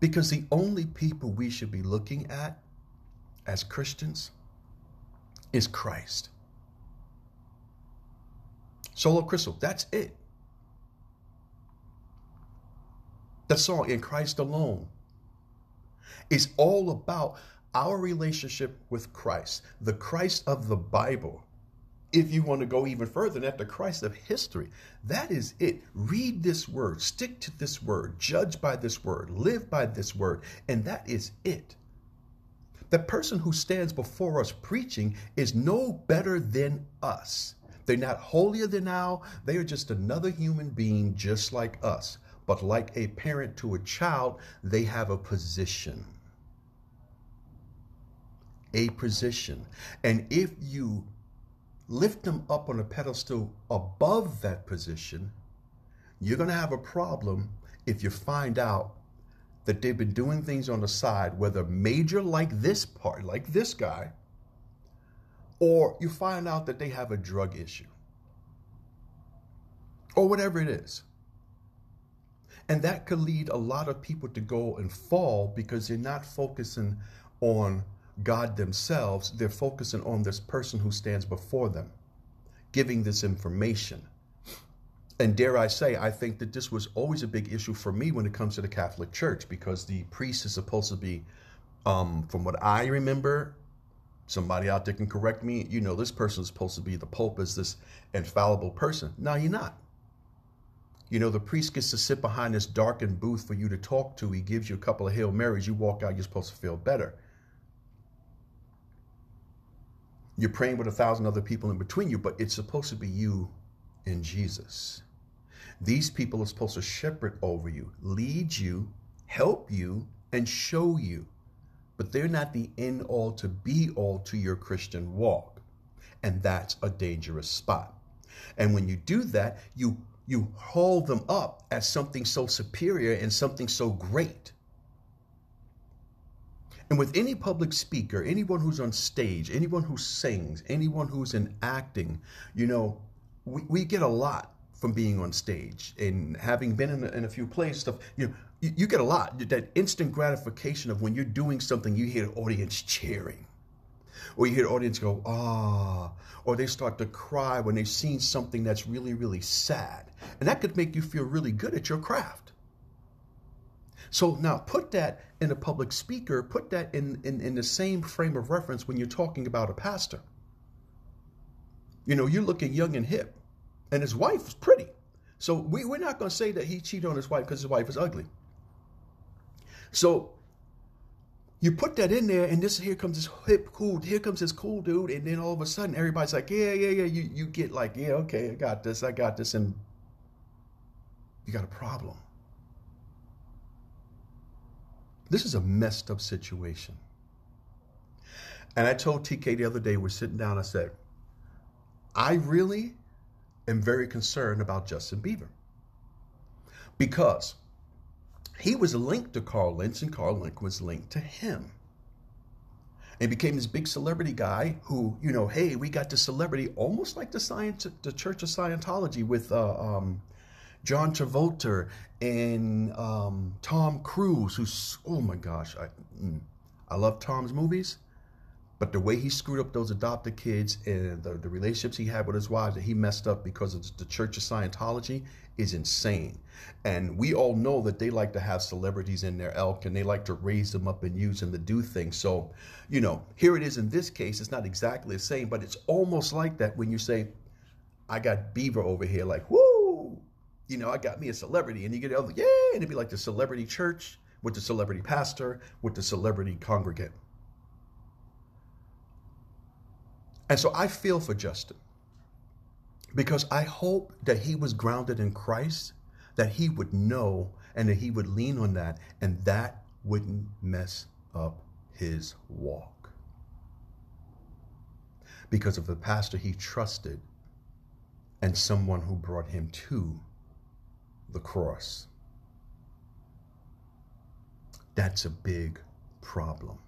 [0.00, 2.58] Because the only people we should be looking at
[3.46, 4.30] as Christians
[5.56, 6.28] is Christ.
[8.94, 10.14] Solo Christo, that's it.
[13.48, 14.86] The song In Christ Alone
[16.30, 17.36] is all about
[17.74, 21.42] our relationship with Christ, the Christ of the Bible.
[22.12, 24.70] If you want to go even further, that the Christ of history.
[25.04, 25.82] That is it.
[25.94, 30.42] Read this word, stick to this word, judge by this word, live by this word,
[30.68, 31.76] and that is it.
[32.90, 37.54] The person who stands before us preaching is no better than us.
[37.84, 39.22] They're not holier than thou.
[39.44, 42.18] They are just another human being just like us.
[42.46, 46.04] But like a parent to a child, they have a position.
[48.74, 49.64] A position.
[50.04, 51.04] And if you
[51.88, 55.32] lift them up on a pedestal above that position,
[56.20, 57.48] you're going to have a problem
[57.86, 58.94] if you find out
[59.66, 63.74] that they've been doing things on the side, whether major like this part, like this
[63.74, 64.10] guy,
[65.58, 67.86] or you find out that they have a drug issue,
[70.14, 71.02] or whatever it is.
[72.68, 76.24] And that could lead a lot of people to go and fall because they're not
[76.24, 76.96] focusing
[77.40, 77.84] on
[78.22, 81.90] God themselves, they're focusing on this person who stands before them,
[82.72, 84.02] giving this information
[85.18, 88.12] and dare I say, I think that this was always a big issue for me
[88.12, 91.24] when it comes to the Catholic Church because the priest is supposed to be,
[91.86, 93.54] um, from what I remember,
[94.26, 95.66] somebody out there can correct me.
[95.70, 97.76] You know, this person is supposed to be the Pope as this
[98.12, 99.14] infallible person.
[99.16, 99.78] No, you're not.
[101.08, 104.16] You know, the priest gets to sit behind this darkened booth for you to talk
[104.18, 104.30] to.
[104.32, 105.66] He gives you a couple of Hail Marys.
[105.66, 107.14] You walk out, you're supposed to feel better.
[110.36, 113.08] You're praying with a thousand other people in between you, but it's supposed to be
[113.08, 113.48] you
[114.04, 115.02] and Jesus.
[115.80, 118.88] These people are supposed to shepherd over you, lead you,
[119.26, 121.26] help you, and show you.
[121.96, 125.60] But they're not the end all to be all to your Christian walk.
[126.22, 127.94] And that's a dangerous spot.
[128.58, 133.32] And when you do that, you you hold them up as something so superior and
[133.32, 134.52] something so great.
[136.90, 141.54] And with any public speaker, anyone who's on stage, anyone who sings, anyone who's in
[141.62, 142.20] acting,
[142.54, 143.00] you know,
[143.44, 147.24] we, we get a lot from being on stage and having been in a, in
[147.24, 149.38] a few plays stuff you know you, you, get a lot.
[149.50, 153.46] That instant gratification of when you're doing something you hear the audience cheering.
[154.36, 156.12] Or you hear the audience go ah
[156.44, 160.10] or they start to cry when they've seen something that's really really sad.
[160.40, 162.52] And that could make you feel really good at your craft.
[164.10, 168.00] So now put that in a public speaker, put that in, in, in the same
[168.02, 170.20] frame of reference when you're talking about a pastor.
[172.06, 173.34] You know, you're looking young and hip,
[173.90, 174.86] and his wife is pretty.
[175.38, 177.68] So we, we're not going to say that he cheated on his wife because his
[177.68, 178.24] wife is ugly.
[179.92, 180.30] So
[181.60, 184.52] you put that in there, and this here comes this hip cool, here comes this
[184.52, 187.04] cool dude, and then all of a sudden everybody's like, yeah, yeah, yeah.
[187.04, 189.74] You you get like, yeah, okay, I got this, I got this, and
[191.46, 192.16] you got a problem.
[195.30, 196.94] This is a messed up situation.
[198.76, 200.90] And I told TK the other day, we're sitting down, I said,
[202.14, 202.94] I really
[203.68, 205.48] am very concerned about Justin Bieber
[206.98, 207.54] because
[208.58, 211.70] he was linked to Carl Lentz and Carl Lentz was linked to him.
[213.18, 217.16] And became this big celebrity guy who, you know, hey, we got the celebrity almost
[217.16, 220.20] like the science, the Church of Scientology with uh, um,
[220.84, 221.88] John Travolta
[222.20, 225.88] and um, Tom Cruise, who's oh my gosh, I
[226.22, 226.40] mm,
[226.88, 227.98] I love Tom's movies,
[228.78, 232.26] but the way he screwed up those adopted kids and the, the relationships he had
[232.26, 235.22] with his wives that he messed up because of the Church of Scientology
[235.56, 236.38] is insane.
[236.84, 240.02] And we all know that they like to have celebrities in their elk and they
[240.02, 242.16] like to raise them up and use them to do things.
[242.16, 242.50] So,
[242.90, 244.40] you know, here it is in this case.
[244.40, 247.28] It's not exactly the same, but it's almost like that when you say,
[248.08, 250.18] I got Bieber over here, like, whoo,
[250.68, 251.86] you know, I got me a celebrity.
[251.86, 255.00] And you get the other, and it'd be like the celebrity church with the celebrity
[255.00, 257.10] pastor with the celebrity congregant.
[260.48, 261.76] And so I feel for Justin
[263.14, 265.94] because I hope that he was grounded in Christ,
[266.36, 271.06] that he would know and that he would lean on that, and that wouldn't mess
[271.34, 273.10] up his walk.
[275.50, 277.20] Because of the pastor he trusted
[278.42, 280.18] and someone who brought him to
[281.32, 282.06] the cross.
[284.94, 285.80] That's a big
[286.20, 286.78] problem.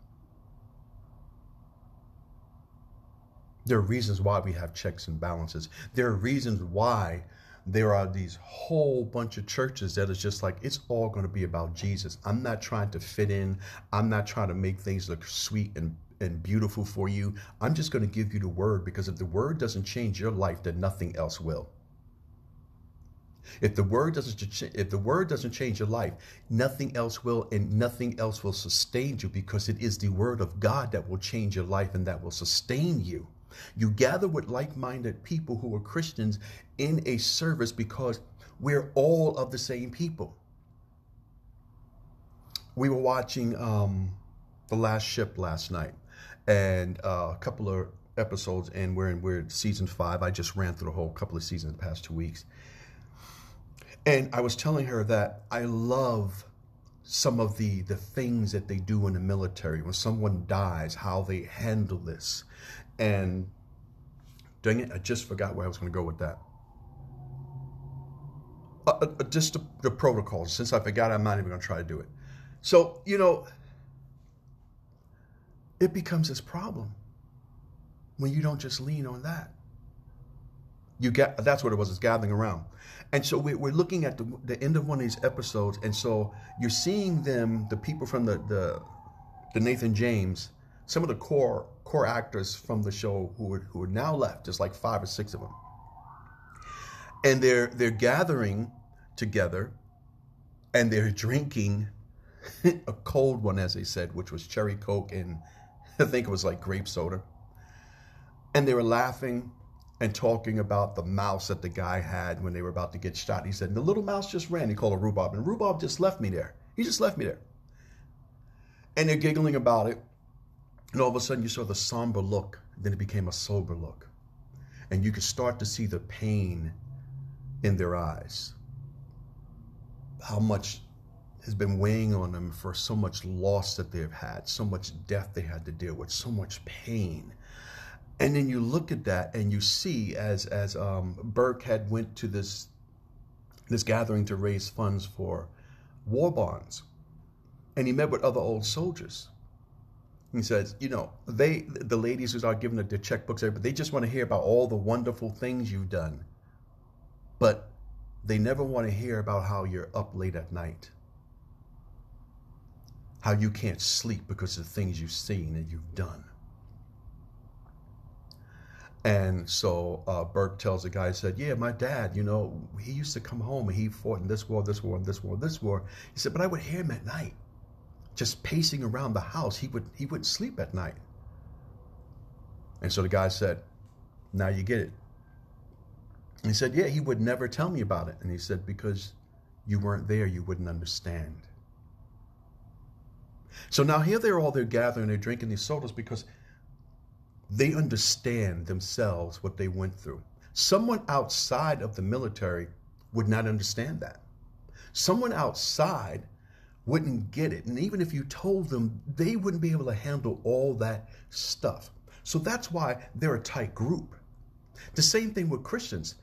[3.68, 5.68] There are reasons why we have checks and balances.
[5.94, 7.22] There are reasons why
[7.66, 11.32] there are these whole bunch of churches that is just like it's all going to
[11.32, 12.16] be about Jesus.
[12.24, 13.58] I'm not trying to fit in.
[13.92, 17.34] I'm not trying to make things look sweet and and beautiful for you.
[17.60, 20.32] I'm just going to give you the word because if the word doesn't change your
[20.32, 21.68] life, then nothing else will.
[23.60, 26.14] If the word doesn't if the word doesn't change your life,
[26.50, 30.58] nothing else will and nothing else will sustain you because it is the word of
[30.60, 33.26] God that will change your life and that will sustain you.
[33.76, 36.38] You gather with like minded people who are Christians
[36.78, 38.20] in a service because
[38.60, 40.36] we're all of the same people.
[42.74, 44.10] We were watching um,
[44.68, 45.94] The Last Ship last night,
[46.46, 50.22] and uh, a couple of episodes, and we're in we're season five.
[50.22, 52.44] I just ran through the whole couple of seasons in the past two weeks.
[54.06, 56.44] And I was telling her that I love
[57.02, 61.22] some of the the things that they do in the military when someone dies, how
[61.22, 62.44] they handle this.
[62.98, 63.48] And
[64.62, 66.38] dang it, I just forgot where I was going to go with that.
[68.86, 70.52] Uh, uh, uh, just the, the protocols.
[70.52, 72.08] Since I forgot, I'm not even going to try to do it.
[72.62, 73.46] So, you know,
[75.80, 76.94] it becomes this problem
[78.16, 79.50] when you don't just lean on that.
[81.00, 81.90] You get that's what it was.
[81.90, 82.64] It's gathering around,
[83.12, 85.94] and so we, are looking at the, the end of one of these episodes, and
[85.94, 88.82] so you're seeing them, the people from the the,
[89.54, 90.50] the Nathan James,
[90.88, 94.44] some of the core core actors from the show who are, who are now left,
[94.44, 95.54] just like five or six of them.
[97.24, 98.72] And they're they're gathering
[99.16, 99.70] together
[100.74, 101.88] and they're drinking
[102.64, 105.38] a cold one, as they said, which was cherry coke and
[105.98, 107.22] I think it was like grape soda.
[108.54, 109.52] And they were laughing
[110.00, 113.16] and talking about the mouse that the guy had when they were about to get
[113.16, 113.44] shot.
[113.44, 114.68] He said, The little mouse just ran.
[114.68, 116.54] He called her Rhubarb, and Rhubarb just left me there.
[116.76, 117.40] He just left me there.
[118.96, 119.98] And they're giggling about it.
[120.92, 123.74] And all of a sudden you saw the somber look, then it became a sober
[123.74, 124.08] look.
[124.90, 126.72] And you could start to see the pain
[127.62, 128.54] in their eyes.
[130.22, 130.80] How much
[131.44, 135.30] has been weighing on them for so much loss that they've had, so much death
[135.34, 137.32] they had to deal with, so much pain.
[138.20, 142.16] And then you look at that and you see as as um, Burke had went
[142.16, 142.68] to this
[143.68, 145.48] this gathering to raise funds for
[146.06, 146.82] war bonds,
[147.76, 149.28] and he met with other old soldiers
[150.32, 153.92] he says, you know, they, the ladies who are giving their checkbooks, but they just
[153.92, 156.22] want to hear about all the wonderful things you've done.
[157.38, 157.70] But
[158.24, 160.90] they never want to hear about how you're up late at night,
[163.20, 166.24] how you can't sleep because of the things you've seen and you've done.
[169.04, 172.92] And so uh, Burke tells the guy, he said, Yeah, my dad, you know, he
[172.92, 175.36] used to come home and he fought in this war, this war, and this war,
[175.38, 175.84] this war.
[176.12, 177.32] He said, But I would hear him at night,
[178.18, 179.56] just pacing around the house.
[179.56, 180.94] He would he wouldn't sleep at night.
[182.82, 183.60] And so the guy said,
[184.32, 184.90] Now you get it.
[186.42, 188.16] And he said, Yeah, he would never tell me about it.
[188.20, 189.12] And he said, Because
[189.66, 191.36] you weren't there, you wouldn't understand.
[193.70, 196.24] So now here they're all they're gathering, they're drinking these sodas because
[197.50, 200.22] they understand themselves what they went through.
[200.54, 202.66] Someone outside of the military
[203.12, 204.22] would not understand that.
[204.92, 206.24] Someone outside
[206.88, 207.66] wouldn't get it.
[207.66, 211.90] And even if you told them, they wouldn't be able to handle all that stuff.
[212.24, 214.16] So that's why they're a tight group.
[214.94, 216.14] The same thing with Christians.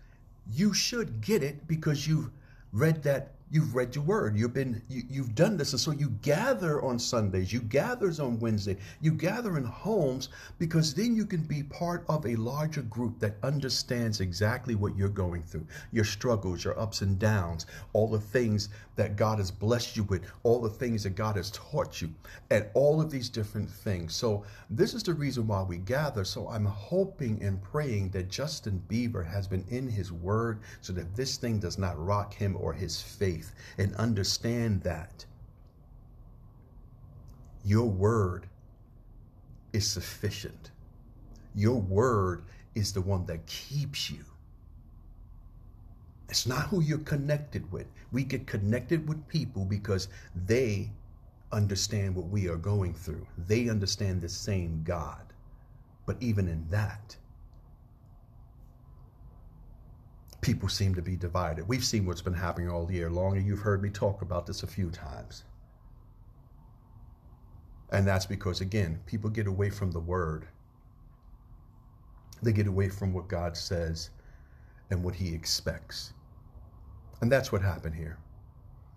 [0.51, 2.31] You should get it because you've
[2.71, 4.35] read that You've read your word.
[4.35, 7.53] You've been you, have done this, and so you gather on Sundays.
[7.53, 8.77] You gather on Wednesday.
[9.01, 13.35] You gather in homes because then you can be part of a larger group that
[13.43, 18.69] understands exactly what you're going through, your struggles, your ups and downs, all the things
[18.95, 22.09] that God has blessed you with, all the things that God has taught you,
[22.49, 24.15] and all of these different things.
[24.15, 26.25] So this is the reason why we gather.
[26.25, 31.15] So I'm hoping and praying that Justin Bieber has been in His Word, so that
[31.15, 35.25] this thing does not rock him or his faith faith and understand that
[37.63, 38.47] your word
[39.73, 40.71] is sufficient.
[41.55, 42.43] Your word
[42.75, 44.23] is the one that keeps you.
[46.29, 47.87] It's not who you're connected with.
[48.11, 50.07] We get connected with people because
[50.47, 50.89] they
[51.51, 53.25] understand what we are going through.
[53.47, 55.21] They understand the same God.
[56.05, 57.15] But even in that,
[60.45, 61.67] people seem to be divided.
[61.67, 64.61] We've seen what's been happening all year long, and you've heard me talk about this
[64.61, 65.43] a few times.
[67.91, 70.47] And that's because, again, people get away from the word.
[72.43, 74.11] They get away from what God says
[74.91, 76.13] and what he expects.
[77.21, 78.19] And that's what happened here.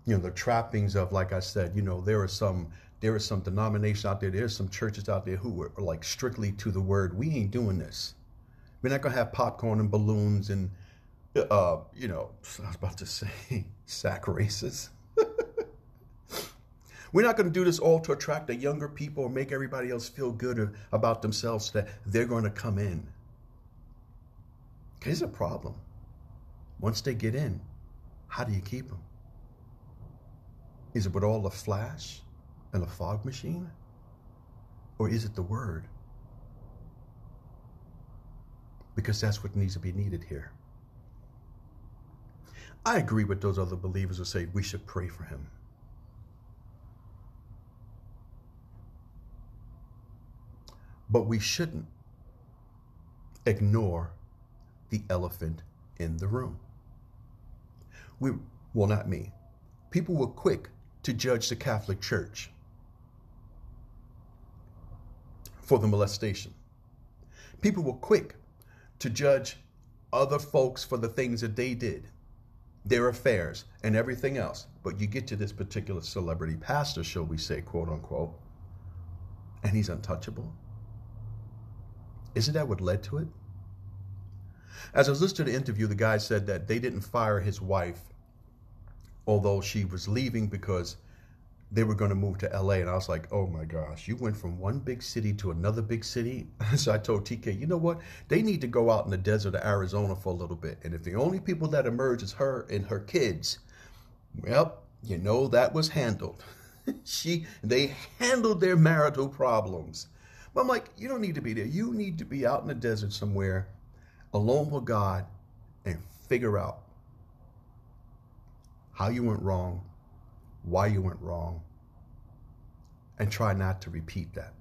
[0.05, 2.67] You know, the trappings of, like I said, you know, there are some
[2.99, 6.51] there are some denominations out there, there's some churches out there who are like strictly
[6.53, 7.17] to the word.
[7.17, 8.13] We ain't doing this.
[8.83, 10.69] We're not gonna have popcorn and balloons and
[11.35, 12.29] uh, you know,
[12.63, 14.89] I was about to say sack races.
[17.11, 19.89] We're not going to do this all to attract the younger people or make everybody
[19.89, 23.05] else feel good about themselves that they're going to come in.
[25.03, 25.73] Here's a problem.
[26.79, 27.59] Once they get in,
[28.27, 29.01] how do you keep them?
[30.93, 32.21] Is it with all the flash
[32.73, 33.69] and the fog machine?
[34.99, 35.87] Or is it the word?
[38.95, 40.51] Because that's what needs to be needed here.
[42.85, 45.45] I agree with those other believers who say we should pray for him.
[51.09, 51.85] But we shouldn't
[53.45, 54.11] ignore
[54.89, 55.63] the elephant
[55.97, 56.59] in the room.
[58.19, 58.31] We,
[58.73, 59.31] well, not me.
[59.91, 60.69] People were quick
[61.03, 62.51] to judge the Catholic Church
[65.61, 66.53] for the molestation.
[67.61, 68.35] People were quick
[68.99, 69.57] to judge
[70.13, 72.07] other folks for the things that they did
[72.89, 74.67] their affairs, and everything else.
[74.83, 78.33] But you get to this particular celebrity pastor, shall we say, quote unquote,
[79.63, 80.53] and he's untouchable.
[82.35, 83.27] Isn't that what led to it?
[84.93, 87.61] As I was listening to the interview, the guy said that they didn't fire his
[87.61, 88.01] wife,
[89.27, 90.97] although she was leaving because
[91.71, 92.75] they were going to move to LA.
[92.75, 95.81] And I was like, oh my gosh, you went from one big city to another
[95.81, 96.47] big city.
[96.75, 97.99] so I told TK, you know what?
[98.27, 100.79] They need to go out in the desert of Arizona for a little bit.
[100.83, 103.59] And if the only people that emerge is her and her kids,
[104.41, 106.43] well, you know that was handled.
[107.05, 110.07] she they handled their marital problems.
[110.53, 111.65] But I'm like, you don't need to be there.
[111.65, 113.67] You need to be out in the desert somewhere,
[114.33, 115.25] alone with God,
[115.85, 116.79] and figure out
[118.93, 119.81] how you went wrong
[120.63, 121.61] why you went wrong,
[123.17, 124.53] and try not to repeat that.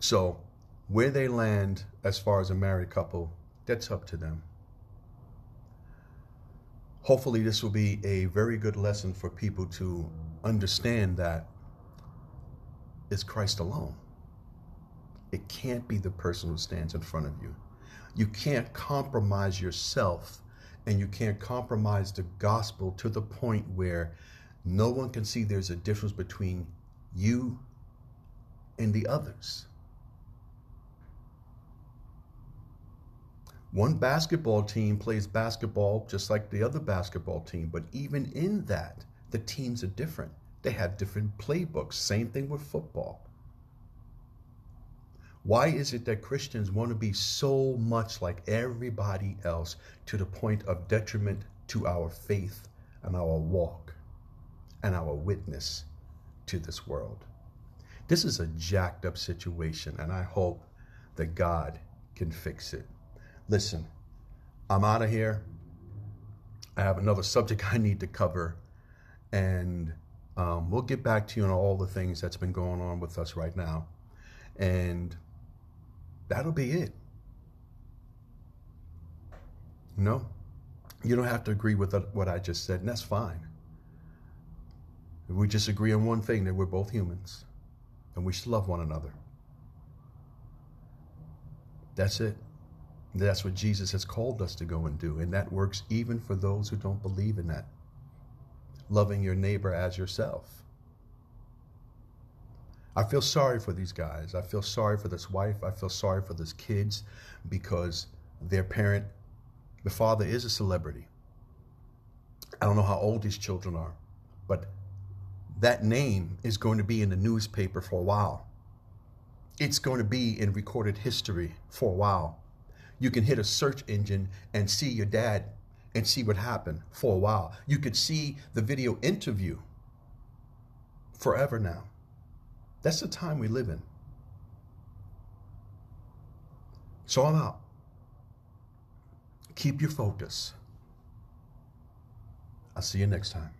[0.00, 0.40] So,
[0.88, 3.32] where they land as far as a married couple,
[3.66, 4.42] that's up to them.
[7.02, 10.08] Hopefully, this will be a very good lesson for people to
[10.44, 11.46] understand that
[13.10, 13.94] it's Christ alone.
[15.32, 17.54] It can't be the person who stands in front of you.
[18.14, 20.41] You can't compromise yourself
[20.86, 24.12] and you can't compromise the gospel to the point where
[24.64, 26.66] no one can see there's a difference between
[27.14, 27.58] you
[28.78, 29.66] and the others.
[33.72, 39.04] One basketball team plays basketball just like the other basketball team, but even in that,
[39.30, 40.30] the teams are different.
[40.60, 41.94] They have different playbooks.
[41.94, 43.26] Same thing with football.
[45.44, 49.76] Why is it that Christians want to be so much like everybody else
[50.06, 52.68] to the point of detriment to our faith
[53.02, 53.92] and our walk
[54.84, 55.84] and our witness
[56.46, 57.24] to this world?
[58.06, 60.62] This is a jacked up situation, and I hope
[61.16, 61.80] that God
[62.14, 62.86] can fix it.
[63.48, 63.84] Listen,
[64.70, 65.42] I'm out of here.
[66.76, 68.56] I have another subject I need to cover,
[69.32, 69.92] and
[70.36, 73.18] um, we'll get back to you on all the things that's been going on with
[73.18, 73.86] us right now.
[74.56, 75.16] And
[76.32, 76.92] that'll be it.
[79.96, 80.26] No,
[81.04, 83.40] you don't have to agree with what I just said, and that's fine.
[85.28, 87.44] We just agree on one thing that we're both humans
[88.16, 89.12] and we should love one another.
[91.94, 92.36] That's it.
[93.14, 95.20] That's what Jesus has called us to go and do.
[95.20, 97.66] And that works even for those who don't believe in that.
[98.90, 100.61] Loving your neighbor as yourself.
[102.94, 104.34] I feel sorry for these guys.
[104.34, 105.64] I feel sorry for this wife.
[105.64, 107.04] I feel sorry for these kids
[107.48, 108.06] because
[108.40, 109.06] their parent,
[109.82, 111.06] the father, is a celebrity.
[112.60, 113.94] I don't know how old these children are,
[114.46, 114.66] but
[115.60, 118.46] that name is going to be in the newspaper for a while.
[119.58, 122.40] It's going to be in recorded history for a while.
[122.98, 125.44] You can hit a search engine and see your dad
[125.94, 127.52] and see what happened for a while.
[127.66, 129.58] You could see the video interview
[131.18, 131.84] forever now.
[132.82, 133.80] That's the time we live in.
[137.06, 137.60] So I'm out.
[139.54, 140.52] Keep your focus.
[142.74, 143.50] I'll see you next time.